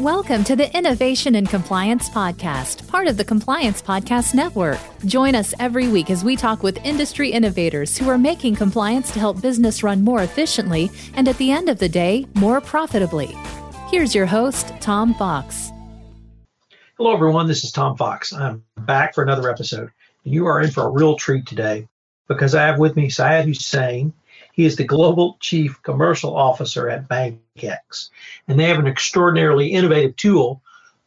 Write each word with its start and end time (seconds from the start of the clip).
Welcome 0.00 0.42
to 0.44 0.56
the 0.56 0.76
Innovation 0.76 1.36
and 1.36 1.48
Compliance 1.48 2.08
Podcast, 2.08 2.88
part 2.88 3.06
of 3.06 3.16
the 3.16 3.24
Compliance 3.24 3.80
Podcast 3.80 4.34
Network. 4.34 4.80
Join 5.06 5.36
us 5.36 5.54
every 5.60 5.86
week 5.86 6.10
as 6.10 6.24
we 6.24 6.34
talk 6.34 6.64
with 6.64 6.84
industry 6.84 7.30
innovators 7.30 7.96
who 7.96 8.08
are 8.08 8.18
making 8.18 8.56
compliance 8.56 9.12
to 9.12 9.20
help 9.20 9.40
business 9.40 9.84
run 9.84 10.02
more 10.02 10.24
efficiently 10.24 10.90
and 11.14 11.28
at 11.28 11.38
the 11.38 11.52
end 11.52 11.68
of 11.68 11.78
the 11.78 11.88
day, 11.88 12.26
more 12.34 12.60
profitably. 12.60 13.36
Here's 13.88 14.16
your 14.16 14.26
host, 14.26 14.72
Tom 14.80 15.14
Fox. 15.14 15.70
Hello, 16.96 17.14
everyone. 17.14 17.46
This 17.46 17.62
is 17.62 17.70
Tom 17.70 17.96
Fox. 17.96 18.32
I'm 18.32 18.64
back 18.76 19.14
for 19.14 19.22
another 19.22 19.48
episode. 19.48 19.92
You 20.24 20.46
are 20.46 20.60
in 20.60 20.72
for 20.72 20.88
a 20.88 20.90
real 20.90 21.14
treat 21.14 21.46
today 21.46 21.86
because 22.26 22.56
I 22.56 22.66
have 22.66 22.80
with 22.80 22.96
me 22.96 23.10
Syed 23.10 23.46
Hussain. 23.46 24.12
He 24.54 24.64
is 24.64 24.76
the 24.76 24.84
Global 24.84 25.36
Chief 25.40 25.82
Commercial 25.82 26.36
Officer 26.36 26.88
at 26.88 27.08
BankX, 27.08 28.10
and 28.46 28.58
they 28.58 28.66
have 28.68 28.78
an 28.78 28.86
extraordinarily 28.86 29.72
innovative 29.72 30.14
tool, 30.14 30.62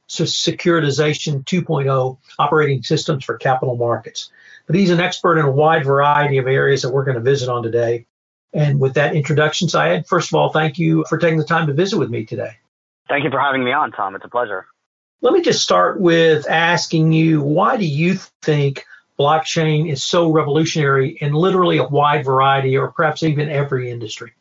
so 0.08 0.26
Securitization 0.26 1.46
2.0 1.46 2.18
operating 2.38 2.84
systems 2.84 3.24
for 3.24 3.38
capital 3.38 3.78
markets. 3.78 4.30
But 4.66 4.76
he's 4.76 4.90
an 4.90 5.00
expert 5.00 5.40
in 5.40 5.46
a 5.46 5.52
wide 5.52 5.86
variety 5.86 6.40
of 6.40 6.48
areas 6.48 6.82
that 6.82 6.92
we're 6.92 7.06
going 7.06 7.16
to 7.16 7.22
visit 7.22 7.48
on 7.48 7.64
today. 7.64 8.06
And 8.52 8.82
with 8.82 8.96
that 8.96 9.16
introduction, 9.16 9.70
Syed, 9.70 10.08
first 10.08 10.30
of 10.30 10.36
all, 10.36 10.50
thank 10.50 10.78
you 10.78 11.06
for 11.08 11.18
taking 11.18 11.38
the 11.38 11.46
time 11.46 11.68
to 11.68 11.74
visit 11.74 11.98
with 11.98 12.10
me 12.10 12.26
today. 12.26 12.58
Thank 13.08 13.24
you 13.24 13.30
for 13.30 13.40
having 13.40 13.64
me 13.64 13.72
on, 13.72 13.94
Tom. 13.94 14.14
It's 14.14 14.26
a 14.26 14.30
pleasure. 14.30 14.68
Let 15.22 15.32
me 15.32 15.42
just 15.42 15.64
start 15.64 16.02
with 16.02 16.50
asking 16.50 17.14
you 17.14 17.42
why 17.42 17.78
do 17.78 17.86
you 17.86 18.16
think 18.42 18.86
blockchain 19.20 19.92
is 19.92 20.04
so 20.04 20.32
revolutionary 20.32 21.18
in 21.20 21.34
literally 21.34 21.78
a 21.78 21.88
wide 21.88 22.26
variety 22.26 22.78
or 22.78 22.92
perhaps 22.92 23.24
even 23.24 23.50
every 23.50 23.90
industry? 23.90 24.34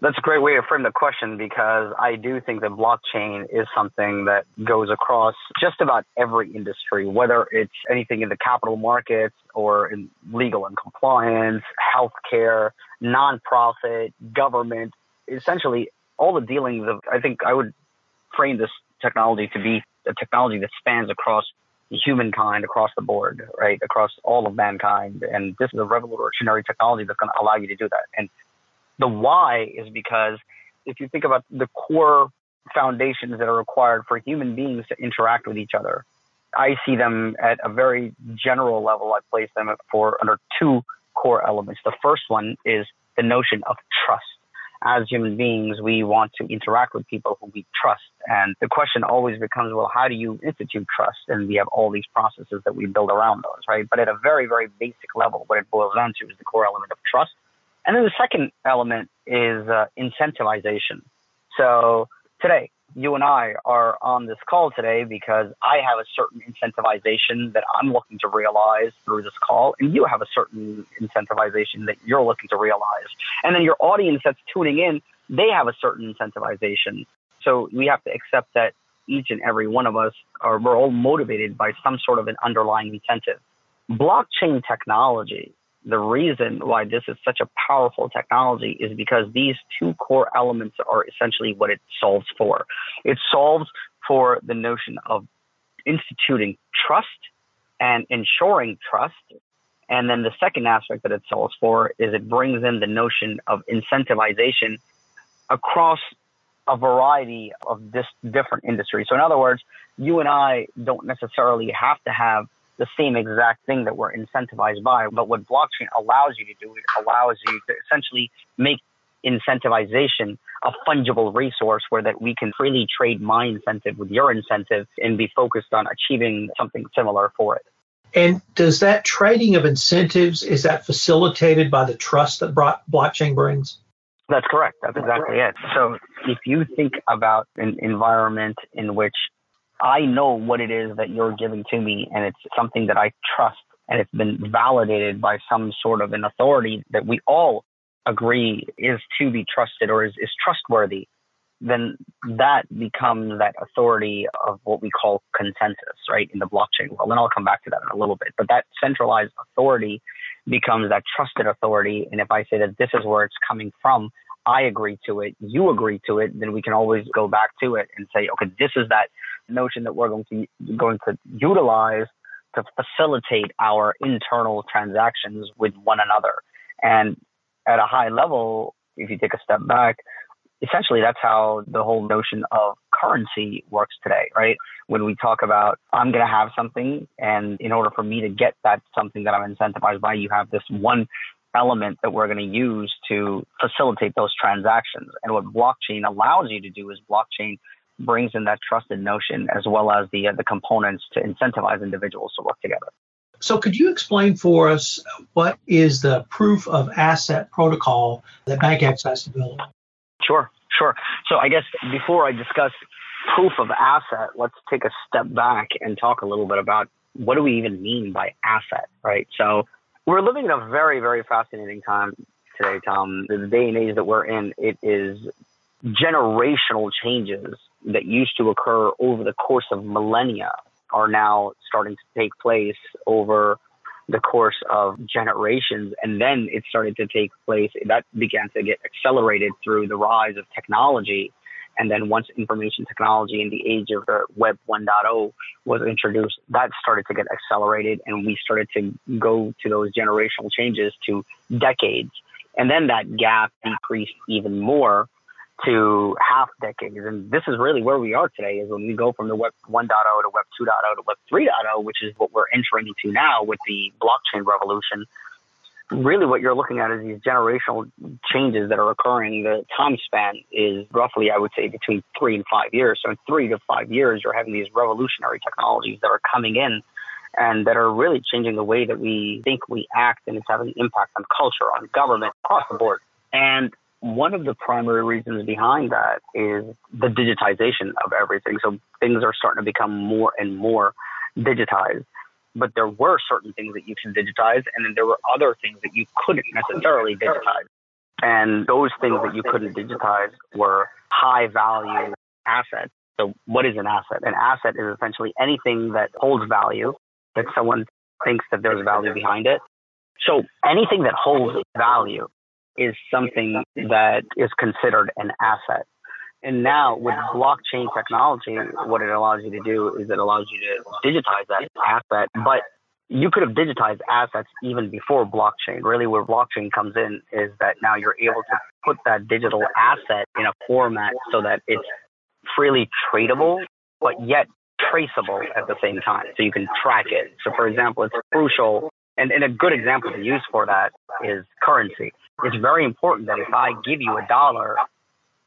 That's 0.00 0.18
a 0.18 0.20
great 0.20 0.42
way 0.42 0.54
to 0.54 0.62
frame 0.62 0.82
the 0.82 0.90
question 0.90 1.38
because 1.38 1.94
I 1.98 2.16
do 2.16 2.40
think 2.40 2.60
that 2.62 2.72
blockchain 2.72 3.44
is 3.44 3.66
something 3.74 4.24
that 4.24 4.44
goes 4.62 4.90
across 4.90 5.34
just 5.60 5.80
about 5.80 6.04
every 6.18 6.52
industry, 6.52 7.06
whether 7.06 7.46
it's 7.52 7.72
anything 7.90 8.20
in 8.22 8.28
the 8.28 8.36
capital 8.36 8.76
markets 8.76 9.36
or 9.54 9.86
in 9.86 10.10
legal 10.32 10.66
and 10.66 10.76
compliance, 10.76 11.62
healthcare, 11.96 12.70
nonprofit, 13.02 14.12
government, 14.34 14.92
essentially 15.28 15.88
all 16.18 16.34
the 16.34 16.46
dealings 16.46 16.86
of, 16.88 17.00
I 17.10 17.20
think 17.20 17.38
I 17.46 17.54
would 17.54 17.72
frame 18.36 18.58
this 18.58 18.70
technology 19.00 19.48
to 19.52 19.62
be 19.62 19.82
a 20.06 20.14
technology 20.18 20.58
that 20.58 20.70
spans 20.78 21.08
across 21.08 21.44
humankind 21.90 22.64
across 22.64 22.90
the 22.96 23.02
board, 23.02 23.48
right? 23.58 23.78
Across 23.82 24.12
all 24.24 24.46
of 24.46 24.54
mankind. 24.54 25.22
And 25.22 25.54
this 25.58 25.70
is 25.72 25.78
a 25.78 25.84
revolutionary 25.84 26.62
technology 26.64 27.04
that's 27.04 27.18
going 27.18 27.30
to 27.34 27.42
allow 27.42 27.56
you 27.56 27.66
to 27.68 27.76
do 27.76 27.88
that. 27.88 28.04
And 28.16 28.28
the 28.98 29.08
why 29.08 29.64
is 29.74 29.88
because 29.90 30.38
if 30.86 31.00
you 31.00 31.08
think 31.08 31.24
about 31.24 31.44
the 31.50 31.66
core 31.68 32.30
foundations 32.74 33.38
that 33.38 33.48
are 33.48 33.56
required 33.56 34.04
for 34.08 34.18
human 34.18 34.54
beings 34.54 34.84
to 34.88 34.96
interact 35.02 35.46
with 35.46 35.58
each 35.58 35.72
other, 35.78 36.04
I 36.56 36.76
see 36.86 36.96
them 36.96 37.36
at 37.42 37.58
a 37.64 37.68
very 37.68 38.14
general 38.34 38.82
level. 38.82 39.12
I 39.12 39.20
place 39.30 39.50
them 39.56 39.74
for 39.90 40.18
under 40.20 40.38
two 40.58 40.82
core 41.14 41.46
elements. 41.46 41.80
The 41.84 41.92
first 42.02 42.22
one 42.28 42.56
is 42.64 42.86
the 43.16 43.22
notion 43.22 43.62
of 43.66 43.76
trust 44.06 44.24
as 44.84 45.04
human 45.08 45.36
beings, 45.36 45.80
we 45.80 46.04
want 46.04 46.32
to 46.40 46.46
interact 46.46 46.94
with 46.94 47.06
people 47.06 47.38
who 47.40 47.50
we 47.54 47.64
trust. 47.80 48.02
And 48.26 48.54
the 48.60 48.68
question 48.68 49.02
always 49.02 49.40
becomes, 49.40 49.72
well, 49.72 49.90
how 49.92 50.08
do 50.08 50.14
you 50.14 50.38
institute 50.44 50.86
trust? 50.94 51.18
And 51.28 51.48
we 51.48 51.54
have 51.56 51.68
all 51.68 51.90
these 51.90 52.04
processes 52.14 52.60
that 52.64 52.76
we 52.76 52.86
build 52.86 53.10
around 53.10 53.44
those, 53.44 53.62
right? 53.68 53.86
But 53.88 53.98
at 53.98 54.08
a 54.08 54.16
very, 54.22 54.46
very 54.46 54.68
basic 54.78 55.14
level, 55.14 55.44
what 55.46 55.58
it 55.58 55.70
boils 55.70 55.94
down 55.94 56.12
to 56.20 56.26
is 56.26 56.36
the 56.38 56.44
core 56.44 56.66
element 56.66 56.92
of 56.92 56.98
trust. 57.10 57.32
And 57.86 57.96
then 57.96 58.04
the 58.04 58.12
second 58.18 58.52
element 58.64 59.10
is 59.26 59.68
uh, 59.68 59.86
incentivization. 59.98 61.02
So 61.56 62.08
today, 62.40 62.70
you 62.94 63.14
and 63.14 63.24
I 63.24 63.54
are 63.64 63.98
on 64.02 64.26
this 64.26 64.38
call 64.48 64.70
today 64.70 65.04
because 65.04 65.52
I 65.62 65.78
have 65.78 65.98
a 65.98 66.04
certain 66.14 66.40
incentivization 66.40 67.52
that 67.52 67.64
I'm 67.78 67.92
looking 67.92 68.18
to 68.20 68.28
realize 68.28 68.92
through 69.04 69.22
this 69.22 69.36
call, 69.46 69.74
and 69.80 69.94
you 69.94 70.04
have 70.04 70.22
a 70.22 70.26
certain 70.32 70.86
incentivization 71.00 71.86
that 71.86 71.96
you're 72.04 72.22
looking 72.22 72.48
to 72.50 72.56
realize. 72.56 73.08
And 73.42 73.54
then 73.54 73.62
your 73.62 73.76
audience 73.80 74.22
that's 74.24 74.38
tuning 74.52 74.78
in, 74.78 75.02
they 75.28 75.48
have 75.52 75.66
a 75.66 75.74
certain 75.80 76.14
incentivization. 76.14 77.06
So 77.42 77.68
we 77.72 77.86
have 77.86 78.02
to 78.04 78.10
accept 78.12 78.54
that 78.54 78.74
each 79.08 79.26
and 79.30 79.40
every 79.42 79.68
one 79.68 79.86
of 79.86 79.96
us 79.96 80.12
are 80.40 80.58
we're 80.58 80.76
all 80.76 80.90
motivated 80.90 81.58
by 81.58 81.72
some 81.82 81.98
sort 82.04 82.18
of 82.18 82.28
an 82.28 82.36
underlying 82.42 82.94
incentive. 82.94 83.40
Blockchain 83.90 84.62
technology 84.66 85.52
the 85.84 85.98
reason 85.98 86.60
why 86.66 86.84
this 86.84 87.02
is 87.08 87.16
such 87.24 87.40
a 87.40 87.48
powerful 87.68 88.08
technology 88.08 88.76
is 88.80 88.96
because 88.96 89.26
these 89.32 89.56
two 89.78 89.94
core 89.94 90.28
elements 90.34 90.76
are 90.90 91.04
essentially 91.06 91.52
what 91.52 91.70
it 91.70 91.80
solves 92.00 92.26
for. 92.38 92.66
It 93.04 93.18
solves 93.30 93.66
for 94.06 94.40
the 94.42 94.54
notion 94.54 94.98
of 95.06 95.26
instituting 95.84 96.56
trust 96.86 97.08
and 97.80 98.06
ensuring 98.08 98.78
trust. 98.88 99.14
And 99.88 100.08
then 100.08 100.22
the 100.22 100.32
second 100.40 100.66
aspect 100.66 101.02
that 101.02 101.12
it 101.12 101.22
solves 101.28 101.54
for 101.60 101.92
is 101.98 102.14
it 102.14 102.28
brings 102.28 102.64
in 102.64 102.80
the 102.80 102.86
notion 102.86 103.40
of 103.46 103.62
incentivization 103.70 104.78
across 105.50 106.00
a 106.66 106.76
variety 106.78 107.52
of 107.66 107.92
this 107.92 108.06
different 108.24 108.64
industries. 108.64 109.06
So 109.08 109.14
in 109.14 109.20
other 109.20 109.36
words, 109.36 109.62
you 109.98 110.20
and 110.20 110.28
I 110.28 110.68
don't 110.82 111.06
necessarily 111.06 111.70
have 111.78 112.02
to 112.04 112.10
have 112.10 112.46
the 112.78 112.86
same 112.98 113.16
exact 113.16 113.64
thing 113.66 113.84
that 113.84 113.96
we're 113.96 114.12
incentivized 114.12 114.82
by. 114.82 115.08
But 115.08 115.28
what 115.28 115.46
blockchain 115.46 115.88
allows 115.98 116.34
you 116.38 116.44
to 116.46 116.54
do, 116.60 116.74
it 116.74 116.84
allows 117.02 117.36
you 117.46 117.60
to 117.68 117.74
essentially 117.84 118.30
make 118.58 118.80
incentivization 119.24 120.36
a 120.64 120.72
fungible 120.86 121.34
resource 121.34 121.82
where 121.90 122.02
that 122.02 122.20
we 122.20 122.34
can 122.34 122.52
freely 122.56 122.86
trade 122.96 123.20
my 123.20 123.46
incentive 123.46 123.98
with 123.98 124.10
your 124.10 124.30
incentive 124.30 124.86
and 124.98 125.16
be 125.16 125.30
focused 125.34 125.72
on 125.72 125.86
achieving 125.86 126.50
something 126.58 126.84
similar 126.94 127.32
for 127.36 127.56
it. 127.56 127.62
And 128.14 128.40
does 128.54 128.80
that 128.80 129.04
trading 129.04 129.56
of 129.56 129.64
incentives 129.64 130.42
is 130.42 130.62
that 130.62 130.86
facilitated 130.86 131.70
by 131.70 131.84
the 131.84 131.94
trust 131.94 132.40
that 132.40 132.54
blockchain 132.54 133.34
brings? 133.34 133.78
That's 134.28 134.46
correct. 134.48 134.76
That's 134.82 134.96
exactly 134.96 135.38
it. 135.38 135.54
So 135.74 135.98
if 136.26 136.38
you 136.46 136.64
think 136.76 136.94
about 137.08 137.46
an 137.56 137.76
environment 137.80 138.56
in 138.72 138.94
which 138.94 139.14
I 139.80 140.00
know 140.00 140.34
what 140.34 140.60
it 140.60 140.70
is 140.70 140.96
that 140.96 141.10
you're 141.10 141.34
giving 141.36 141.64
to 141.70 141.80
me, 141.80 142.08
and 142.14 142.24
it's 142.24 142.38
something 142.56 142.86
that 142.86 142.96
I 142.96 143.12
trust, 143.36 143.58
and 143.88 144.00
it's 144.00 144.10
been 144.12 144.50
validated 144.50 145.20
by 145.20 145.38
some 145.50 145.72
sort 145.82 146.00
of 146.00 146.12
an 146.12 146.24
authority 146.24 146.84
that 146.90 147.06
we 147.06 147.20
all 147.26 147.64
agree 148.06 148.66
is 148.78 149.00
to 149.20 149.30
be 149.30 149.44
trusted 149.52 149.90
or 149.90 150.04
is, 150.04 150.12
is 150.18 150.30
trustworthy, 150.42 151.08
then 151.60 151.96
that 152.36 152.62
becomes 152.78 153.38
that 153.38 153.54
authority 153.60 154.26
of 154.46 154.60
what 154.64 154.82
we 154.82 154.90
call 154.90 155.22
consensus, 155.36 155.96
right, 156.10 156.28
in 156.32 156.38
the 156.38 156.46
blockchain 156.46 156.90
world. 156.90 157.10
And 157.10 157.18
I'll 157.18 157.30
come 157.30 157.44
back 157.44 157.64
to 157.64 157.70
that 157.70 157.80
in 157.82 157.96
a 157.96 157.98
little 157.98 158.16
bit. 158.16 158.34
But 158.36 158.48
that 158.48 158.64
centralized 158.82 159.32
authority 159.40 160.02
becomes 160.46 160.90
that 160.90 161.02
trusted 161.16 161.46
authority. 161.46 162.06
And 162.10 162.20
if 162.20 162.30
I 162.30 162.42
say 162.44 162.58
that 162.58 162.76
this 162.78 162.90
is 162.92 163.04
where 163.04 163.24
it's 163.24 163.36
coming 163.48 163.72
from, 163.80 164.10
I 164.46 164.62
agree 164.62 164.98
to 165.06 165.20
it, 165.20 165.34
you 165.40 165.70
agree 165.70 166.00
to 166.06 166.18
it, 166.18 166.38
then 166.38 166.52
we 166.52 166.60
can 166.60 166.74
always 166.74 167.06
go 167.14 167.28
back 167.28 167.50
to 167.62 167.76
it 167.76 167.88
and 167.96 168.06
say, 168.14 168.28
okay, 168.34 168.52
this 168.58 168.70
is 168.76 168.86
that 168.90 169.08
notion 169.48 169.84
that 169.84 169.94
we're 169.94 170.08
going 170.08 170.24
to 170.30 170.46
going 170.76 170.98
to 171.06 171.16
utilize 171.36 172.06
to 172.54 172.62
facilitate 172.76 173.50
our 173.60 173.94
internal 174.00 174.64
transactions 174.70 175.50
with 175.58 175.74
one 175.82 175.98
another. 176.04 176.34
And 176.82 177.16
at 177.66 177.78
a 177.78 177.86
high 177.86 178.08
level, 178.08 178.74
if 178.96 179.10
you 179.10 179.18
take 179.18 179.34
a 179.34 179.38
step 179.42 179.60
back, 179.66 179.96
essentially 180.62 181.00
that's 181.00 181.18
how 181.20 181.64
the 181.66 181.82
whole 181.82 182.06
notion 182.06 182.44
of 182.52 182.74
currency 182.92 183.64
works 183.70 183.96
today, 184.02 184.30
right? 184.36 184.56
When 184.86 185.04
we 185.04 185.16
talk 185.20 185.42
about 185.42 185.78
I'm 185.92 186.12
going 186.12 186.24
to 186.24 186.30
have 186.30 186.50
something, 186.56 187.08
and 187.18 187.60
in 187.60 187.72
order 187.72 187.90
for 187.94 188.02
me 188.02 188.20
to 188.20 188.28
get 188.28 188.54
that 188.64 188.82
something 188.96 189.24
that 189.24 189.34
I'm 189.34 189.54
incentivized 189.54 190.00
by, 190.00 190.14
you 190.14 190.28
have 190.30 190.50
this 190.50 190.62
one 190.70 191.06
element 191.56 191.98
that 192.02 192.12
we're 192.12 192.26
going 192.26 192.38
to 192.38 192.56
use 192.56 192.92
to 193.08 193.46
facilitate 193.60 194.12
those 194.16 194.34
transactions. 194.40 195.10
And 195.22 195.32
what 195.32 195.44
blockchain 195.44 196.06
allows 196.06 196.46
you 196.50 196.60
to 196.60 196.70
do 196.70 196.90
is 196.90 196.98
blockchain 197.08 197.58
brings 197.98 198.32
in 198.34 198.44
that 198.44 198.58
trusted 198.66 199.00
notion 199.02 199.48
as 199.54 199.64
well 199.66 199.90
as 199.90 200.08
the 200.12 200.28
uh, 200.28 200.32
the 200.32 200.44
components 200.44 201.04
to 201.12 201.20
incentivize 201.20 201.82
individuals 201.82 202.32
to 202.36 202.44
work 202.44 202.60
together. 202.60 202.88
So, 203.40 203.58
could 203.58 203.76
you 203.76 203.90
explain 203.90 204.36
for 204.36 204.70
us 204.70 205.00
what 205.34 205.58
is 205.66 206.00
the 206.00 206.24
proof 206.30 206.66
of 206.66 206.88
asset 206.96 207.50
protocol 207.50 208.24
that 208.46 208.58
BankX 208.58 209.04
has 209.04 209.24
to 209.24 209.30
build? 209.30 209.60
Sure, 210.22 210.50
sure. 210.76 210.94
So, 211.28 211.36
I 211.36 211.48
guess 211.48 211.64
before 211.90 212.26
I 212.26 212.32
discuss 212.32 212.72
proof 213.34 213.52
of 213.58 213.70
asset, 213.70 214.30
let's 214.36 214.54
take 214.70 214.84
a 214.84 214.90
step 215.06 215.26
back 215.34 215.68
and 215.80 215.98
talk 215.98 216.22
a 216.22 216.26
little 216.26 216.46
bit 216.46 216.58
about 216.58 216.88
what 217.14 217.36
do 217.36 217.42
we 217.42 217.58
even 217.58 217.82
mean 217.82 218.12
by 218.12 218.34
asset, 218.44 218.88
right? 219.02 219.28
So, 219.36 219.64
we're 220.06 220.20
living 220.20 220.46
in 220.46 220.50
a 220.50 220.68
very, 220.68 221.00
very 221.00 221.22
fascinating 221.22 221.82
time 221.82 222.14
today, 222.56 222.80
Tom. 222.84 223.26
The 223.28 223.46
day 223.46 223.68
and 223.68 223.76
age 223.76 223.94
that 223.96 224.04
we're 224.04 224.24
in, 224.24 224.54
it 224.58 224.78
is 224.82 225.18
generational 225.84 226.90
changes 227.02 227.54
that 227.84 228.04
used 228.04 228.36
to 228.38 228.50
occur 228.50 228.90
over 228.98 229.24
the 229.24 229.34
course 229.34 229.66
of 229.70 229.84
millennia 229.84 230.52
are 230.92 231.08
now 231.08 231.52
starting 231.66 231.96
to 231.96 232.20
take 232.20 232.30
place 232.40 232.76
over 233.06 233.58
the 234.08 234.20
course 234.20 234.56
of 234.70 234.98
generations. 235.06 235.94
And 236.02 236.20
then 236.20 236.48
it 236.50 236.64
started 236.68 236.96
to 236.96 237.06
take 237.06 237.30
place, 237.46 237.70
that 237.86 238.04
began 238.16 238.48
to 238.54 238.62
get 238.62 238.78
accelerated 238.84 239.52
through 239.62 239.88
the 239.88 239.96
rise 239.96 240.36
of 240.36 240.44
technology. 240.54 241.32
And 241.78 241.90
then 241.90 242.08
once 242.08 242.28
information 242.36 242.84
technology 242.86 243.42
in 243.42 243.50
the 243.50 243.66
age 243.66 243.88
of 243.96 244.06
the 244.06 244.26
Web 244.36 244.58
1.0 244.68 245.32
was 245.64 245.82
introduced, 245.82 246.38
that 246.50 246.70
started 246.80 247.04
to 247.08 247.14
get 247.14 247.26
accelerated 247.32 248.00
and 248.06 248.24
we 248.24 248.38
started 248.42 248.68
to 248.76 248.96
go 249.18 249.52
to 249.62 249.68
those 249.68 249.90
generational 249.92 250.50
changes 250.56 250.92
to 251.06 251.24
decades. 251.50 252.10
And 252.56 252.70
then 252.70 252.86
that 252.86 253.16
gap 253.16 253.52
decreased 253.64 254.12
even 254.28 254.60
more 254.60 255.08
to 255.64 256.16
half 256.20 256.48
decades. 256.60 256.96
And 256.96 257.30
this 257.30 257.42
is 257.46 257.58
really 257.58 257.82
where 257.82 257.98
we 257.98 258.14
are 258.14 258.28
today 258.28 258.58
is 258.58 258.68
when 258.68 258.86
we 258.86 258.94
go 258.94 259.12
from 259.12 259.28
the 259.28 259.36
Web 259.36 259.52
1.0 259.68 259.88
to 259.88 260.30
Web 260.32 260.44
2.0 260.60 260.96
to 260.96 261.02
Web 261.06 261.16
3.0, 261.32 261.84
which 261.84 262.02
is 262.02 262.12
what 262.16 262.32
we're 262.32 262.48
entering 262.52 262.88
into 262.88 263.12
now 263.12 263.44
with 263.44 263.58
the 263.66 263.92
blockchain 264.00 264.44
revolution 264.44 265.06
really 265.90 266.26
what 266.26 266.40
you're 266.40 266.54
looking 266.54 266.80
at 266.80 266.90
is 266.90 267.02
these 267.02 267.18
generational 267.18 267.90
changes 268.32 268.68
that 268.70 268.78
are 268.78 268.90
occurring. 268.90 269.42
The 269.42 269.64
time 269.76 269.96
span 270.04 270.36
is 270.50 270.86
roughly, 270.92 271.30
I 271.30 271.38
would 271.38 271.52
say, 271.56 271.68
between 271.68 272.02
three 272.18 272.34
and 272.34 272.44
five 272.50 272.72
years. 272.72 273.00
So 273.04 273.10
in 273.10 273.18
three 273.26 273.48
to 273.48 273.58
five 273.66 273.92
years, 273.92 274.22
you're 274.24 274.34
having 274.34 274.52
these 274.52 274.68
revolutionary 274.74 275.40
technologies 275.40 275.98
that 276.02 276.08
are 276.08 276.20
coming 276.32 276.56
in 276.56 276.82
and 277.36 277.66
that 277.66 277.76
are 277.76 277.92
really 277.92 278.22
changing 278.32 278.56
the 278.56 278.64
way 278.64 278.86
that 278.86 278.98
we 278.98 279.42
think, 279.44 279.68
we 279.68 279.86
act, 279.94 280.20
and 280.26 280.36
it's 280.36 280.46
having 280.48 280.68
an 280.68 280.74
impact 280.76 281.12
on 281.16 281.24
culture, 281.36 281.64
on 281.76 281.88
government, 281.92 282.32
across 282.44 282.64
the 282.70 282.78
board. 282.78 283.00
And 283.32 283.72
one 284.04 284.34
of 284.34 284.44
the 284.44 284.54
primary 284.54 285.04
reasons 285.04 285.46
behind 285.46 285.92
that 285.92 286.20
is 286.34 286.64
the 286.92 287.08
digitization 287.08 287.92
of 288.04 288.12
everything. 288.12 288.58
So 288.62 288.78
things 289.00 289.22
are 289.24 289.32
starting 289.34 289.62
to 289.62 289.64
become 289.64 289.96
more 289.96 290.32
and 290.38 290.56
more 290.56 290.92
digitized 291.38 292.04
but 292.54 292.70
there 292.74 292.88
were 292.88 293.18
certain 293.28 293.52
things 293.52 293.74
that 293.74 293.86
you 293.86 293.94
could 294.00 294.14
digitize, 294.14 294.62
and 294.74 294.84
then 294.84 294.92
there 294.94 295.06
were 295.06 295.18
other 295.34 295.56
things 295.60 295.78
that 295.82 295.90
you 295.94 296.06
couldn't 296.24 296.46
necessarily 296.54 297.16
digitize. 297.16 297.66
And 298.22 298.66
those 298.66 298.90
things 299.00 299.18
that 299.22 299.34
you 299.34 299.42
couldn't 299.42 299.74
digitize 299.74 300.30
were 300.54 300.88
high 301.10 301.48
value 301.48 302.14
assets. 302.46 302.92
So, 303.18 303.32
what 303.46 303.66
is 303.66 303.76
an 303.76 303.86
asset? 303.86 304.22
An 304.22 304.34
asset 304.34 304.74
is 304.76 304.94
essentially 304.94 305.32
anything 305.40 305.92
that 305.92 306.10
holds 306.16 306.48
value, 306.48 306.94
that 307.36 307.46
someone 307.54 307.86
thinks 308.24 308.44
that 308.50 308.62
there's 308.62 308.84
value 308.84 309.12
behind 309.12 309.46
it. 309.46 309.60
So, 310.26 310.44
anything 310.64 311.02
that 311.02 311.14
holds 311.14 311.56
value 311.76 312.28
is 312.76 312.94
something 313.10 313.62
that 313.76 314.22
is 314.36 314.50
considered 314.58 315.10
an 315.16 315.30
asset. 315.40 315.86
And 316.42 316.62
now 316.62 316.96
with 316.96 317.14
blockchain 317.34 317.86
technology, 317.96 318.56
what 318.86 319.00
it 319.00 319.08
allows 319.08 319.40
you 319.42 319.50
to 319.52 319.60
do 319.64 319.96
is 319.96 320.10
it 320.10 320.18
allows 320.18 320.46
you 320.52 320.60
to 320.60 321.08
digitize 321.08 321.46
that 321.48 321.68
asset, 321.86 322.28
but 322.44 322.60
you 323.08 323.30
could 323.30 323.42
have 323.42 323.52
digitized 323.52 324.00
assets 324.10 324.48
even 324.62 324.90
before 324.90 325.24
blockchain. 325.24 325.82
Really, 325.82 326.06
where 326.06 326.24
blockchain 326.24 326.70
comes 326.74 326.94
in 326.96 327.22
is 327.32 327.50
that 327.60 327.76
now 327.82 327.96
you're 327.96 328.16
able 328.20 328.42
to 328.42 328.58
put 328.84 328.98
that 329.06 329.26
digital 329.26 329.62
asset 329.76 330.26
in 330.38 330.44
a 330.44 330.52
format 330.66 331.12
so 331.32 331.40
that 331.42 331.62
it's 331.66 331.82
freely 332.56 332.88
tradable, 333.12 333.64
but 334.00 334.14
yet 334.26 334.46
traceable 334.90 335.40
at 335.56 335.66
the 335.66 335.76
same 335.82 336.00
time. 336.00 336.26
So 336.36 336.42
you 336.42 336.52
can 336.52 336.66
track 336.82 337.06
it. 337.08 337.32
So, 337.44 337.52
for 337.56 337.66
example, 337.68 338.04
it's 338.04 338.14
crucial, 338.32 338.90
and, 339.16 339.30
and 339.30 339.44
a 339.44 339.48
good 339.48 339.72
example 339.72 340.12
to 340.12 340.22
use 340.22 340.42
for 340.50 340.66
that 340.66 340.90
is 341.26 341.44
currency. 341.62 342.12
It's 342.42 342.56
very 342.56 342.84
important 342.84 343.28
that 343.28 343.38
if 343.38 343.52
I 343.54 343.70
give 343.84 344.00
you 344.00 344.16
a 344.16 344.26
dollar, 344.28 344.76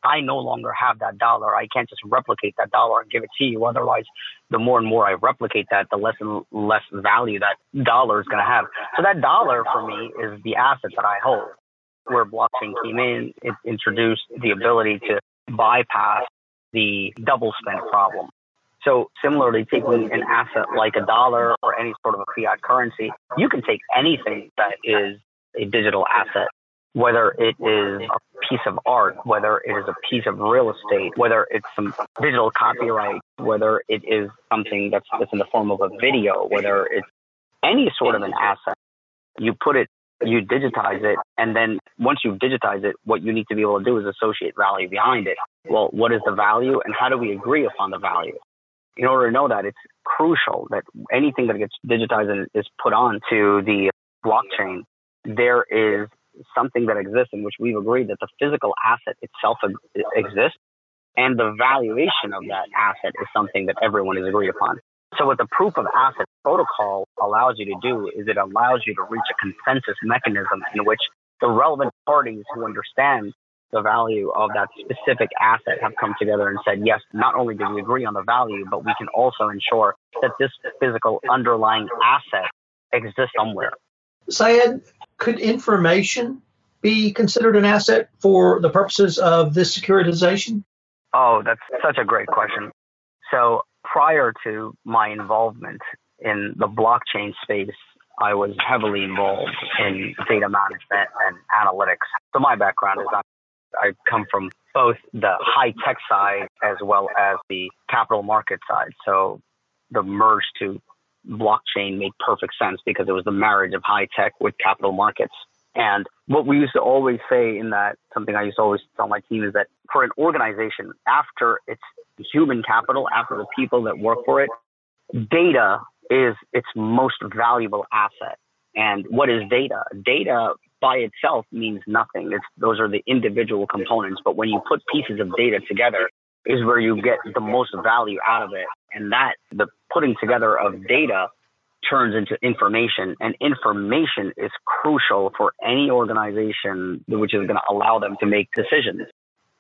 I 0.04 0.22
no 0.22 0.38
longer 0.38 0.72
have 0.72 1.00
that 1.00 1.18
dollar. 1.18 1.56
I 1.56 1.68
can't 1.68 1.89
just 1.89 2.01
replicate 2.06 2.56
that 2.57 2.72
dollar 2.72 3.01
and 3.01 3.12
give 3.12 3.24
it 3.24 3.30
to 3.39 3.44
you. 3.44 3.66
Otherwise, 3.66 4.06
the 4.50 4.60
more 4.60 4.80
and 4.80 4.88
more 4.88 5.07
I 5.07 5.13
replicate 5.13 5.68
that, 5.72 5.88
the 5.92 5.98
less 5.98 6.16
and 6.19 6.44
less 6.51 6.84
value 6.94 7.39
that 7.39 7.57
dollar 7.84 8.22
is 8.22 8.28
going 8.28 8.44
to 8.44 8.50
have. 8.50 8.66
So 8.95 9.04
that 9.04 9.22
dollar 9.22 9.66
for 9.72 9.86
me 9.86 10.12
is 10.24 10.42
the 10.44 10.56
asset 10.56 10.92
that 10.95 11.06
I 11.06 11.18
hold. 11.24 11.50
Where 12.06 12.25
blockchain 12.25 12.74
came 12.84 13.00
in, 13.00 13.34
it 13.42 13.54
introduced 13.66 14.22
the 14.42 14.51
ability 14.51 15.00
to 15.00 15.19
bypass 15.51 16.24
the 16.72 17.13
double 17.22 17.54
spend 17.60 17.81
problem. 17.89 18.30
So 18.84 19.10
similarly, 19.22 19.66
taking 19.66 20.13
an 20.13 20.24
asset 20.24 20.68
like 20.78 20.95
a 20.95 21.06
dollar 21.06 21.56
or 21.62 21.78
any 21.78 21.94
sort 22.01 22.16
of 22.16 22.22
a 22.22 22.25
fiat 22.34 22.62
currency, 22.62 23.12
you 23.38 23.50
can 23.50 23.62
take 23.62 23.81
anything 23.98 24.51
that 24.56 24.75
is 24.86 25.19
a 25.60 25.66
digital 25.66 26.06
asset 26.07 26.48
whether 26.94 27.36
it 27.38 27.56
is 27.60 28.10
a 28.10 28.48
piece 28.50 28.60
of 28.66 28.80
art, 28.86 29.18
whether 29.24 29.57
it 29.57 29.72
is 29.72 29.86
a 29.88 29.95
piece 30.10 30.24
of 30.25 30.39
real 30.39 30.72
estate, 30.72 31.12
whether 31.16 31.45
it's 31.51 31.68
some 31.75 31.94
digital 32.22 32.51
copyright, 32.51 33.22
whether 33.38 33.84
it 33.88 34.04
is 34.07 34.30
something 34.51 34.89
that's, 34.92 35.06
that's 35.19 35.31
in 35.31 35.39
the 35.39 35.45
form 35.51 35.69
of 35.72 35.81
a 35.81 35.89
video, 36.01 36.48
whether 36.48 36.86
it's 36.86 37.07
any 37.63 37.92
sort 37.98 38.16
of 38.16 38.22
an 38.24 38.34
asset, 38.39 38.75
you 39.38 39.54
put 39.54 39.75
it, 39.75 39.88
you 40.24 40.42
digitize 40.42 41.04
it, 41.04 41.19
and 41.38 41.56
then 41.56 41.78
once 42.00 42.19
you've 42.24 42.39
digitized 42.39 42.84
it, 42.84 42.95
what 43.04 43.22
you 43.22 43.31
need 43.31 43.45
to 43.50 43.56
be 43.56 43.62
able 43.62 43.78
to 43.78 43.86
do 43.86 43.98
is 44.00 44.06
associate 44.06 44.56
value 44.57 44.89
behind 44.89 45.28
it. 45.28 45.38
Well, 45.69 45.89
what 45.92 46.12
is 46.12 46.22
the 46.25 46.31
value 46.31 46.80
and 46.84 46.95
how 47.00 47.10
do 47.10 47.18
we 47.18 47.31
agree 47.31 47.66
upon 47.66 47.92
the 47.92 48.00
value? 48.00 48.38
In 48.95 49.06
order 49.06 49.28
to 49.28 49.31
know 49.31 49.48
that, 49.48 49.66
it's 49.66 49.78
crucial 50.04 50.68
that 50.72 50.84
anything 51.13 51.45
that 51.48 51.60
gets 51.60 51.75
digitized 51.86 52.31
and 52.31 52.48
is 52.56 52.66
put 52.81 52.94
onto 52.94 53.62
the 53.63 53.92
blockchain, 54.25 54.81
there 55.24 55.63
is 55.69 56.10
something 56.56 56.86
that 56.88 56.98
exists 56.98 57.30
in 57.34 57.44
which 57.44 57.56
we've 57.60 57.78
agreed 57.78 58.10
that 58.10 58.18
the 58.19 58.28
physical 58.39 58.74
asset 58.86 59.16
itself 59.22 59.57
exists 60.16 60.57
and 61.16 61.38
the 61.38 61.56
valuation 61.57 62.31
of 62.34 62.44
that 62.48 62.69
asset 62.78 63.12
is 63.19 63.28
something 63.36 63.66
that 63.66 63.75
everyone 63.81 64.18
has 64.18 64.28
agreed 64.28 64.50
upon. 64.50 64.80
So 65.18 65.25
what 65.25 65.38
the 65.38 65.48
proof 65.50 65.74
of 65.78 65.86
asset 65.95 66.28
protocol 66.44 67.07
allows 67.22 67.56
you 67.57 67.66
to 67.66 67.80
do 67.81 68.07
is 68.07 68.28
it 68.28 68.38
allows 68.38 68.84
you 68.86 68.94
to 68.95 69.04
reach 69.10 69.25
a 69.31 69.36
consensus 69.42 69.95
mechanism 70.04 70.62
in 70.75 70.86
which 70.86 71.00
the 71.42 71.50
relevant 71.50 71.92
parties 72.06 72.44
who 72.54 72.66
understand 72.66 73.34
the 73.72 73.81
value 73.81 74.31
of 74.31 74.50
that 74.54 74.68
specific 74.80 75.30
asset 75.42 75.81
have 75.81 75.92
come 76.00 76.13
together 76.19 76.48
and 76.50 76.57
said, 76.63 76.81
yes, 76.86 77.00
not 77.13 77.36
only 77.36 77.56
do 77.56 77.68
we 77.74 77.81
agree 77.81 78.06
on 78.06 78.13
the 78.13 78.24
value, 78.24 78.66
but 78.69 78.86
we 78.86 78.94
can 78.98 79.07
also 79.10 79.50
ensure 79.50 79.95
that 80.22 80.31
this 80.39 80.51
physical 80.80 81.19
underlying 81.30 81.88
asset 82.04 82.50
exists 82.94 83.31
somewhere. 83.38 83.72
Syed, 84.29 84.81
could 85.18 85.39
information 85.39 86.41
be 86.81 87.12
considered 87.12 87.56
an 87.56 87.65
asset 87.65 88.09
for 88.19 88.59
the 88.62 88.69
purposes 88.69 89.18
of 89.18 89.53
this 89.53 89.77
securitization? 89.77 90.63
Oh, 91.13 91.41
that's 91.44 91.62
such 91.83 91.97
a 91.97 92.06
great 92.06 92.27
question. 92.27 92.71
So 93.31 93.62
prior 93.83 94.33
to 94.44 94.74
my 94.83 95.09
involvement 95.09 95.81
in 96.19 96.53
the 96.57 96.68
blockchain 96.68 97.33
space, 97.41 97.75
I 98.19 98.33
was 98.33 98.51
heavily 98.68 99.03
involved 99.03 99.56
in 99.79 100.15
data 100.27 100.50
management 100.50 101.09
and 101.27 101.38
analytics. 101.56 102.07
So 102.33 102.39
my 102.39 102.56
background 102.56 103.01
is 103.01 103.07
I 103.79 103.91
come 104.09 104.25
from 104.31 104.50
both 104.74 104.97
the 105.13 105.35
high 105.39 105.74
tech 105.85 105.97
side 106.09 106.47
as 106.63 106.77
well 106.81 107.09
as 107.18 107.38
the 107.50 107.69
capital 107.89 108.24
market 108.24 108.59
side. 108.69 108.91
So 109.06 109.41
the 109.91 110.01
merge 110.03 110.43
to 110.60 110.81
blockchain 111.29 111.98
made 111.98 112.12
perfect 112.25 112.53
sense 112.60 112.79
because 112.86 113.07
it 113.07 113.12
was 113.12 113.25
the 113.25 113.31
marriage 113.31 113.74
of 113.74 113.81
high 113.84 114.07
tech 114.15 114.34
with 114.39 114.55
capital 114.63 114.91
markets. 114.91 115.34
And 115.75 116.07
what 116.25 116.48
we 116.48 116.57
used 116.57 116.74
to 116.74 116.79
always 116.79 117.19
say 117.29 117.57
in 117.57 117.69
that, 117.69 117.98
something 118.13 118.36
I 118.36 118.43
used 118.43 118.57
to 118.57 118.63
always 118.63 118.81
tell 118.96 119.07
my 119.07 119.19
team 119.29 119.43
is 119.43 119.53
that 119.53 119.67
for 119.91 120.03
an 120.03 120.10
organization, 120.17 120.91
after 121.07 121.60
its 121.67 121.81
human 122.34 122.63
capital, 122.63 123.07
after 123.15 123.38
the 123.38 123.46
people 123.55 123.84
that 123.84 124.00
work 124.00 124.19
for 124.25 124.41
it, 124.41 124.50
data 125.13 125.79
is 126.10 126.36
its 126.51 126.67
most 126.75 127.17
valuable 127.36 127.86
asset. 127.91 128.39
And 128.75 129.05
what 129.10 129.29
is 129.29 129.43
data? 129.50 129.84
Data 130.03 130.53
by 130.81 130.98
itself 130.98 131.46
means 131.51 131.81
nothing. 131.88 132.31
It's, 132.31 132.46
those 132.57 132.79
are 132.79 132.88
the 132.88 133.03
individual 133.07 133.67
components. 133.67 134.22
But 134.24 134.36
when 134.36 134.50
you 134.50 134.62
put 134.67 134.81
pieces 134.91 135.19
of 135.19 135.36
data 135.36 135.60
together, 135.67 136.10
is 136.48 136.63
where 136.63 136.79
you 136.79 137.01
get 137.01 137.17
the 137.34 137.41
most 137.41 137.75
value 137.84 138.19
out 138.25 138.43
of 138.43 138.53
it. 138.53 138.65
And 138.93 139.12
that, 139.12 139.34
the 139.51 139.67
putting 139.91 140.15
together 140.20 140.58
of 140.58 140.88
data 140.88 141.27
turns 141.89 142.15
into 142.15 142.38
information 142.41 143.15
and 143.20 143.36
information 143.39 144.34
is 144.38 144.51
crucial 144.65 145.32
for 145.38 145.53
any 145.63 145.89
organization 145.89 147.03
which 147.08 147.34
is 147.34 147.48
going 147.48 147.60
to 147.60 147.62
allow 147.70 148.00
them 148.00 148.17
to 148.20 148.25
make 148.25 148.50
decisions 148.56 149.08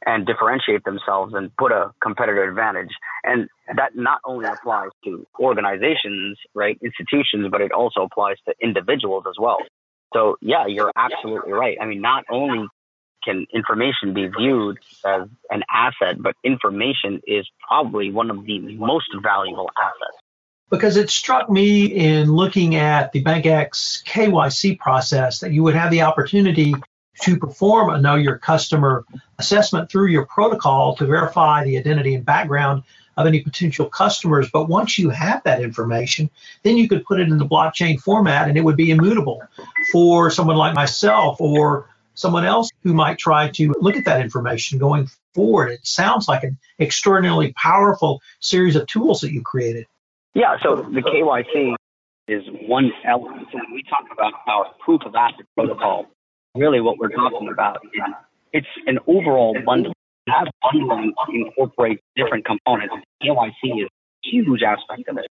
and 0.05 0.25
differentiate 0.25 0.83
themselves 0.83 1.33
and 1.35 1.55
put 1.57 1.71
a 1.71 1.91
competitive 2.01 2.47
advantage. 2.49 2.89
And 3.23 3.49
that 3.75 3.95
not 3.95 4.19
only 4.25 4.45
applies 4.47 4.89
to 5.03 5.25
organizations, 5.39 6.37
right, 6.53 6.77
institutions, 6.81 7.47
but 7.51 7.61
it 7.61 7.71
also 7.71 8.03
applies 8.03 8.37
to 8.47 8.53
individuals 8.61 9.25
as 9.27 9.35
well. 9.39 9.57
So 10.13 10.37
yeah, 10.41 10.65
you're 10.67 10.91
absolutely 10.95 11.51
right. 11.51 11.77
I 11.81 11.85
mean, 11.85 12.01
not 12.01 12.23
only 12.29 12.67
can 13.27 13.45
information 13.53 14.13
be 14.13 14.27
viewed 14.27 14.79
as 15.05 15.27
an 15.49 15.63
asset, 15.69 16.15
but 16.19 16.35
information 16.43 17.21
is 17.27 17.45
probably 17.67 18.09
one 18.09 18.31
of 18.31 18.45
the 18.45 18.59
most 18.77 19.07
valuable 19.21 19.69
assets. 19.77 20.17
Because 20.69 20.97
it 20.97 21.09
struck 21.09 21.49
me 21.49 21.85
in 21.85 22.31
looking 22.31 22.75
at 22.75 23.11
the 23.11 23.23
BankX 23.23 24.03
KYC 24.05 24.79
process 24.79 25.39
that 25.39 25.51
you 25.51 25.63
would 25.63 25.75
have 25.75 25.91
the 25.91 26.01
opportunity 26.01 26.73
to 27.21 27.37
perform 27.37 27.89
a 27.89 27.99
know 27.99 28.15
your 28.15 28.37
customer 28.37 29.03
assessment 29.39 29.89
through 29.89 30.07
your 30.07 30.25
protocol 30.25 30.95
to 30.95 31.05
verify 31.05 31.63
the 31.63 31.77
identity 31.77 32.15
and 32.15 32.25
background 32.25 32.83
of 33.17 33.25
any 33.25 33.41
potential 33.41 33.87
customers. 33.87 34.49
But 34.51 34.69
once 34.69 34.99
you 34.99 35.09
have 35.09 35.43
that 35.43 35.61
information, 35.61 36.29
then 36.63 36.77
you 36.77 36.87
could 36.87 37.03
put 37.05 37.19
it 37.19 37.29
in 37.29 37.37
the 37.37 37.45
blockchain 37.45 37.99
format 37.99 38.47
and 38.47 38.57
it 38.57 38.63
would 38.63 38.77
be 38.77 38.91
immutable 38.91 39.41
for 39.91 40.29
someone 40.29 40.57
like 40.57 40.75
myself 40.75 41.41
or 41.41 41.89
someone 42.17 42.45
else 42.45 42.69
who 42.83 42.93
might 42.93 43.17
try 43.17 43.49
to 43.51 43.73
look 43.79 43.95
at 43.95 44.05
that 44.05 44.21
information 44.21 44.79
going 44.79 45.07
forward? 45.33 45.71
It 45.71 45.85
sounds 45.85 46.27
like 46.27 46.43
an 46.43 46.57
extraordinarily 46.79 47.53
powerful 47.53 48.21
series 48.39 48.75
of 48.75 48.87
tools 48.87 49.21
that 49.21 49.31
you 49.31 49.41
created. 49.41 49.85
Yeah, 50.33 50.57
so 50.61 50.75
the 50.75 51.01
KYC 51.01 51.75
is 52.27 52.43
one 52.67 52.91
element. 53.05 53.47
When 53.53 53.63
we 53.73 53.83
talk 53.83 54.05
about 54.11 54.33
our 54.47 54.73
proof 54.79 55.01
of 55.05 55.15
asset 55.15 55.45
protocol, 55.55 56.07
really 56.55 56.81
what 56.81 56.97
we're 56.97 57.09
talking 57.09 57.49
about 57.49 57.77
is 57.85 58.01
it's 58.53 58.67
an 58.85 58.99
overall 59.07 59.55
bundle. 59.65 59.93
That 60.25 60.51
bundling 60.61 61.13
incorporates 61.33 62.01
different 62.15 62.45
components. 62.45 62.93
KYC 63.23 63.83
is 63.83 63.87
a 63.87 64.29
huge 64.29 64.61
aspect 64.61 65.07
of 65.07 65.17
it. 65.17 65.27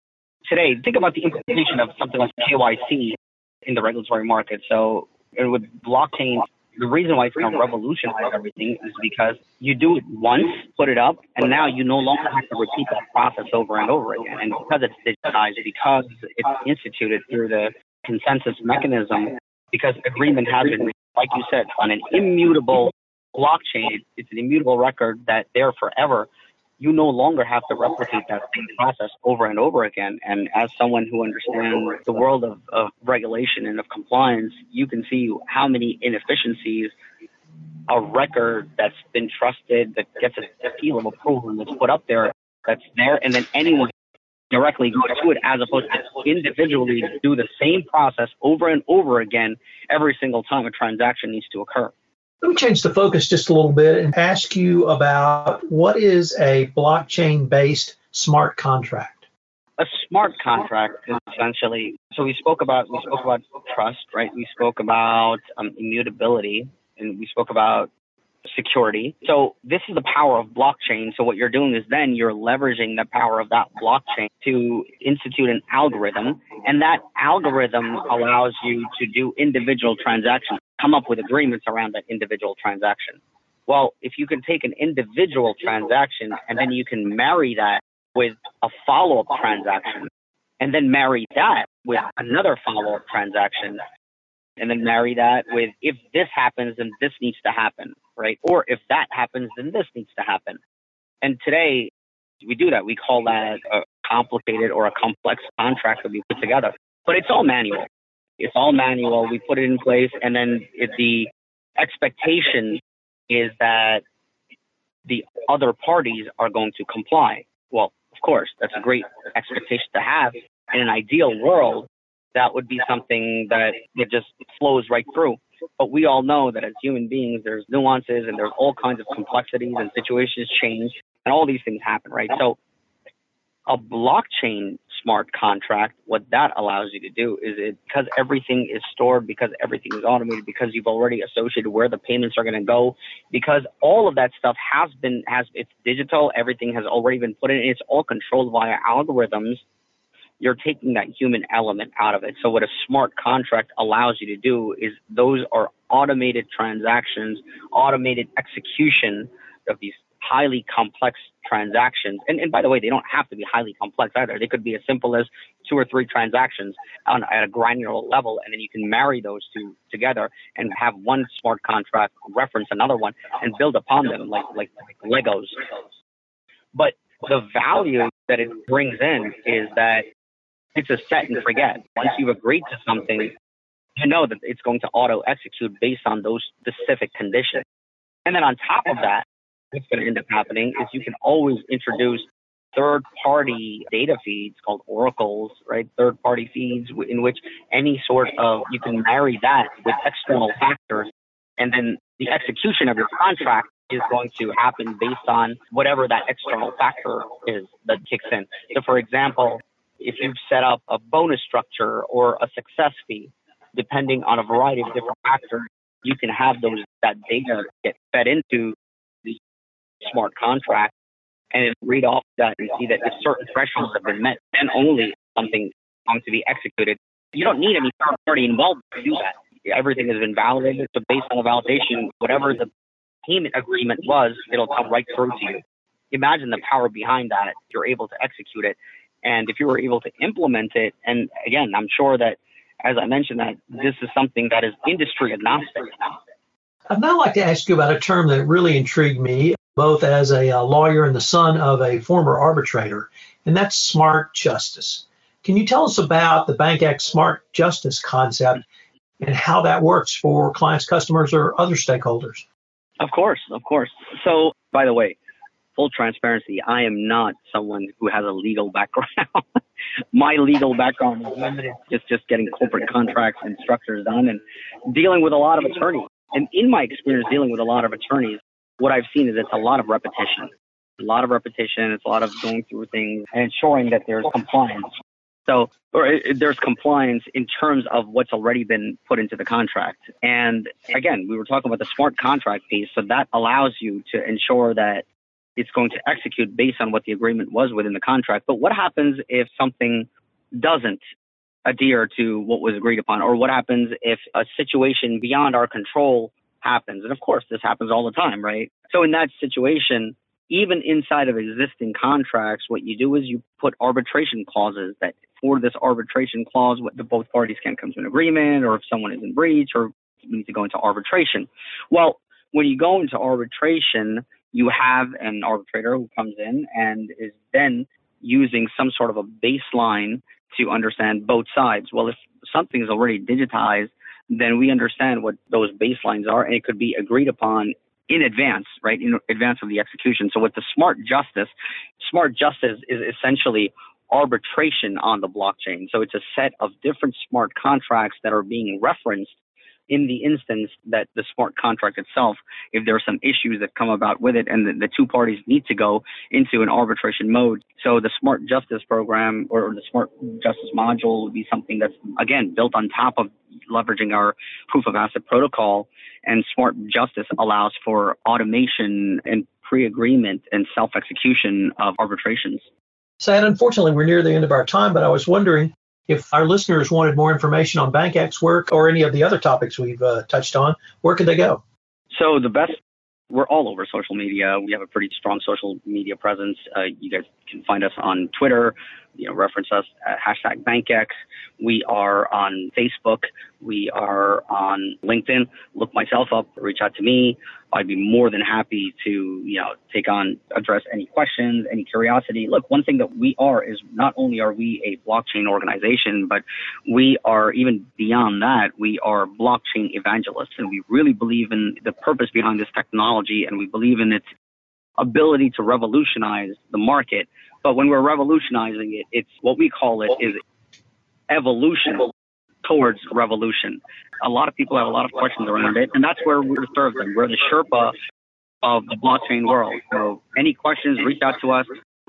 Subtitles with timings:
[0.47, 3.15] Today, think about the implementation of something like KYC
[3.63, 4.61] in the regulatory market.
[4.69, 6.41] So with blockchain,
[6.77, 10.89] the reason why it's going to revolutionize everything is because you do it once, put
[10.89, 14.13] it up, and now you no longer have to repeat that process over and over
[14.13, 14.37] again.
[14.41, 17.71] And because it's digitized, because it's instituted through the
[18.05, 19.37] consensus mechanism,
[19.71, 22.91] because agreement has been, like you said, on an immutable
[23.35, 26.27] blockchain, it's an immutable record that there forever
[26.83, 30.19] you no longer have to replicate that same process over and over again.
[30.25, 35.05] And as someone who understands the world of, of regulation and of compliance, you can
[35.09, 36.91] see how many inefficiencies
[37.89, 40.41] a record that's been trusted, that gets a
[40.81, 42.33] seal of approval and that's put up there,
[42.67, 43.89] that's there, and then anyone
[44.51, 49.21] directly go to it as opposed to individually do the same process over and over
[49.21, 49.55] again
[49.89, 51.93] every single time a transaction needs to occur.
[52.43, 56.35] Let me change the focus just a little bit and ask you about what is
[56.37, 59.27] a blockchain based smart contract?
[59.79, 64.29] A smart contract is essentially so we spoke about we spoke about trust, right?
[64.35, 67.89] We spoke about um, immutability and we spoke about
[68.57, 69.15] security.
[69.25, 71.11] So this is the power of blockchain.
[71.15, 75.49] So what you're doing is then you're leveraging the power of that blockchain to institute
[75.49, 81.65] an algorithm and that algorithm allows you to do individual transactions, come up with agreements
[81.67, 83.21] around that individual transaction.
[83.67, 87.79] Well, if you can take an individual transaction and then you can marry that
[88.15, 90.07] with a follow-up transaction
[90.59, 93.79] and then marry that with another follow-up transaction
[94.57, 98.37] and then marry that with if this happens, then this needs to happen, right?
[98.43, 100.57] Or if that happens, then this needs to happen.
[101.21, 101.89] And today
[102.45, 102.85] we do that.
[102.85, 106.73] We call that a complicated or a complex contract that we put together,
[107.05, 107.85] but it's all manual.
[108.39, 109.29] It's all manual.
[109.29, 111.27] We put it in place, and then it, the
[111.79, 112.79] expectation
[113.29, 114.01] is that
[115.05, 117.45] the other parties are going to comply.
[117.71, 119.03] Well, of course, that's a great
[119.35, 120.33] expectation to have.
[120.73, 121.87] In an ideal world,
[122.35, 124.27] that would be something that it just
[124.59, 125.37] flows right through.
[125.77, 129.05] But we all know that as human beings, there's nuances and there's all kinds of
[129.13, 130.91] complexities and situations change
[131.25, 132.29] and all these things happen, right?
[132.39, 132.57] So
[133.67, 138.81] a blockchain smart contract, what that allows you to do is it because everything is
[138.91, 142.63] stored, because everything is automated, because you've already associated where the payments are going to
[142.63, 142.95] go,
[143.31, 147.51] because all of that stuff has been has it's digital, everything has already been put
[147.51, 149.55] in, it's all controlled via algorithms
[150.39, 152.35] you're taking that human element out of it.
[152.41, 157.39] So what a smart contract allows you to do is those are automated transactions,
[157.71, 159.29] automated execution
[159.69, 159.93] of these
[160.29, 162.19] highly complex transactions.
[162.27, 164.37] And, and by the way, they don't have to be highly complex either.
[164.39, 165.25] They could be as simple as
[165.69, 166.75] two or three transactions
[167.07, 170.93] on, at a granular level, and then you can marry those two together and have
[170.95, 174.71] one smart contract reference another one and build upon them like, like,
[175.03, 175.47] like Legos.
[176.73, 180.05] But the value that it brings in is that
[180.75, 181.83] it's a set and forget.
[181.95, 183.31] Once you've agreed to something,
[183.97, 187.63] you know that it's going to auto execute based on those specific conditions.
[188.25, 189.25] And then on top of that,
[189.73, 192.21] what's going to end up happening is you can always introduce
[192.75, 195.87] third party data feeds called oracles, right?
[195.97, 197.37] Third party feeds in which
[197.71, 201.09] any sort of, you can marry that with external factors.
[201.57, 206.23] And then the execution of your contract is going to happen based on whatever that
[206.27, 208.45] external factor is that kicks in.
[208.75, 209.59] So for example,
[209.99, 213.29] if you've set up a bonus structure or a success fee,
[213.75, 215.61] depending on a variety of different factors,
[216.03, 218.73] you can have those that data get fed into
[220.11, 220.93] smart contract
[221.53, 225.13] and read off that and see that if certain thresholds have been met, then only
[225.37, 225.71] something
[226.07, 226.97] going to be executed.
[227.33, 229.35] You don't need any third party involved to do that.
[229.75, 230.87] Everything has been validated.
[230.93, 232.69] So based on the validation, whatever the
[233.27, 235.61] payment agreement was, it'll come right through to you.
[236.11, 237.53] Imagine the power behind that.
[237.69, 238.77] You're able to execute it
[239.23, 242.37] and if you were able to implement it, and again, I'm sure that,
[242.83, 245.83] as I mentioned, that this is something that is industry agnostic.
[246.89, 250.31] I'd now like to ask you about a term that really intrigued me, both as
[250.31, 253.09] a, a lawyer and the son of a former arbitrator,
[253.45, 255.05] and that's smart justice.
[255.43, 258.61] Can you tell us about the BankX Smart Justice concept
[259.19, 262.45] and how that works for clients, customers, or other stakeholders?
[262.99, 263.89] Of course, of course.
[264.23, 265.17] So, by the way,
[265.75, 269.09] full transparency, I am not someone who has a legal background.
[270.13, 274.39] My legal background is limited just just getting corporate contracts and structures done and
[274.95, 276.07] dealing with a lot of attorneys.
[276.31, 278.39] And in my experience dealing with a lot of attorneys,
[278.79, 280.49] what I've seen is it's a lot of repetition.
[281.01, 281.91] A lot of repetition.
[281.91, 284.85] It's a lot of going through things and ensuring that there's compliance.
[285.45, 289.99] So, or it, there's compliance in terms of what's already been put into the contract.
[290.21, 292.87] And again, we were talking about the smart contract piece.
[292.95, 295.05] So that allows you to ensure that
[295.55, 298.45] it's going to execute based on what the agreement was within the contract.
[298.47, 300.07] But what happens if something
[300.57, 301.01] doesn't
[301.65, 303.21] adhere to what was agreed upon?
[303.21, 306.31] Or what happens if a situation beyond our control
[306.63, 307.03] happens?
[307.03, 308.71] And of course, this happens all the time, right?
[308.91, 310.15] So in that situation,
[310.49, 315.59] even inside of existing contracts, what you do is you put arbitration clauses that for
[315.59, 319.19] this arbitration clause, the both parties can come to an agreement, or if someone is
[319.21, 319.91] in breach, or
[320.23, 321.47] need to go into arbitration.
[321.91, 322.19] Well,
[322.51, 327.87] when you go into arbitration, you have an arbitrator who comes in and is then
[328.21, 330.21] using some sort of a baseline
[330.59, 331.87] to understand both sides.
[331.91, 332.15] Well, if
[332.53, 333.89] something is already digitized,
[334.39, 337.73] then we understand what those baselines are, and it could be agreed upon
[338.09, 340.29] in advance, right, in advance of the execution.
[340.33, 341.49] So with the smart justice,
[342.09, 343.73] smart justice is essentially
[344.11, 345.87] arbitration on the blockchain.
[345.91, 349.31] So it's a set of different smart contracts that are being referenced
[349.89, 352.37] in the instance that the smart contract itself,
[352.71, 355.39] if there are some issues that come about with it and the, the, two parties
[355.47, 357.63] need to go into an arbitration mode.
[357.83, 360.09] So the smart justice program or the smart
[360.41, 363.27] justice module would be something that's, again, built on top of
[363.71, 364.35] leveraging our
[364.67, 365.87] proof of asset protocol.
[366.25, 372.61] And smart justice allows for automation and pre agreement and self execution of arbitrations.
[373.19, 375.73] Syed, unfortunately, we're near the end of our time, but I was wondering
[376.07, 379.79] if our listeners wanted more information on BankX work or any of the other topics
[379.79, 381.63] we've uh, touched on, where could they go?
[382.19, 382.73] So the best,
[383.29, 384.59] we're all over social media.
[384.59, 386.57] We have a pretty strong social media presence.
[386.75, 388.75] Uh, you guys can find us on Twitter,
[389.15, 391.07] you know, reference us at hashtag BankX.
[391.63, 393.23] We are on Facebook.
[393.61, 395.47] We are on LinkedIn.
[395.75, 397.37] Look myself up, reach out to me.
[397.73, 402.47] I'd be more than happy to, you know, take on, address any questions, any curiosity.
[402.49, 406.43] Look, one thing that we are is not only are we a blockchain organization, but
[406.91, 411.91] we are even beyond that, we are blockchain evangelists and we really believe in the
[411.91, 414.25] purpose behind this technology and we believe in its
[414.97, 417.27] ability to revolutionize the market.
[417.63, 420.33] But when we're revolutionizing it, it's what we call it is
[421.29, 422.11] evolution
[422.67, 423.81] towards revolution.
[424.23, 426.57] A lot of people have a lot of questions around it, and that's where we
[426.75, 427.13] serve them.
[427.15, 427.91] We're the Sherpa
[428.63, 429.79] of the blockchain world.
[429.91, 431.65] So any questions, reach out to us.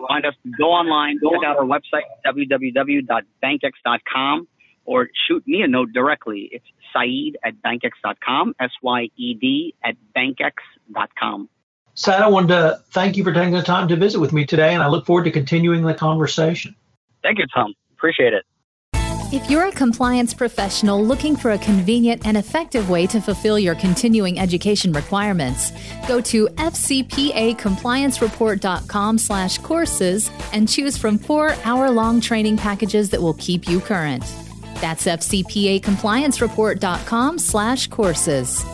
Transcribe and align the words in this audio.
Find 0.08 0.24
us, 0.26 0.34
go 0.58 0.66
online, 0.66 1.20
check 1.22 1.44
out 1.46 1.56
our 1.56 1.64
website, 1.64 2.02
www.bankx.com, 2.26 4.48
or 4.84 5.08
shoot 5.28 5.46
me 5.46 5.62
a 5.62 5.68
note 5.68 5.92
directly. 5.92 6.48
It's 6.50 6.64
Syed 6.92 7.38
at 7.44 7.54
bankx.com, 7.62 8.54
S 8.60 8.72
Y 8.82 9.08
E 9.16 9.34
D 9.34 9.72
at 9.84 9.94
bankx.com. 10.16 11.48
Syed, 11.94 12.20
I 12.20 12.28
wanted 12.28 12.48
to 12.48 12.80
thank 12.90 13.16
you 13.16 13.24
for 13.24 13.32
taking 13.32 13.54
the 13.54 13.62
time 13.62 13.88
to 13.88 13.96
visit 13.96 14.18
with 14.18 14.32
me 14.32 14.44
today, 14.44 14.74
and 14.74 14.82
I 14.82 14.88
look 14.88 15.06
forward 15.06 15.24
to 15.24 15.30
continuing 15.30 15.82
the 15.82 15.94
conversation. 15.94 16.74
Thank 17.22 17.38
you, 17.38 17.46
Tom. 17.54 17.72
Appreciate 17.92 18.34
it. 18.34 18.44
If 19.32 19.48
you're 19.50 19.66
a 19.66 19.72
compliance 19.72 20.34
professional 20.34 21.04
looking 21.04 21.34
for 21.34 21.50
a 21.52 21.58
convenient 21.58 22.26
and 22.26 22.36
effective 22.36 22.90
way 22.90 23.06
to 23.08 23.20
fulfill 23.20 23.58
your 23.58 23.74
continuing 23.74 24.38
education 24.38 24.92
requirements, 24.92 25.72
go 26.06 26.20
to 26.20 26.46
fcpacompliancereport.com 26.46 29.18
slash 29.18 29.58
courses 29.58 30.30
and 30.52 30.68
choose 30.68 30.96
from 30.96 31.18
four 31.18 31.56
hour-long 31.64 32.20
training 32.20 32.56
packages 32.56 33.10
that 33.10 33.20
will 33.20 33.34
keep 33.34 33.68
you 33.68 33.80
current. 33.80 34.22
That's 34.80 35.06
fcpacompliancereport.com 35.06 37.38
slash 37.38 37.88
courses. 37.88 38.64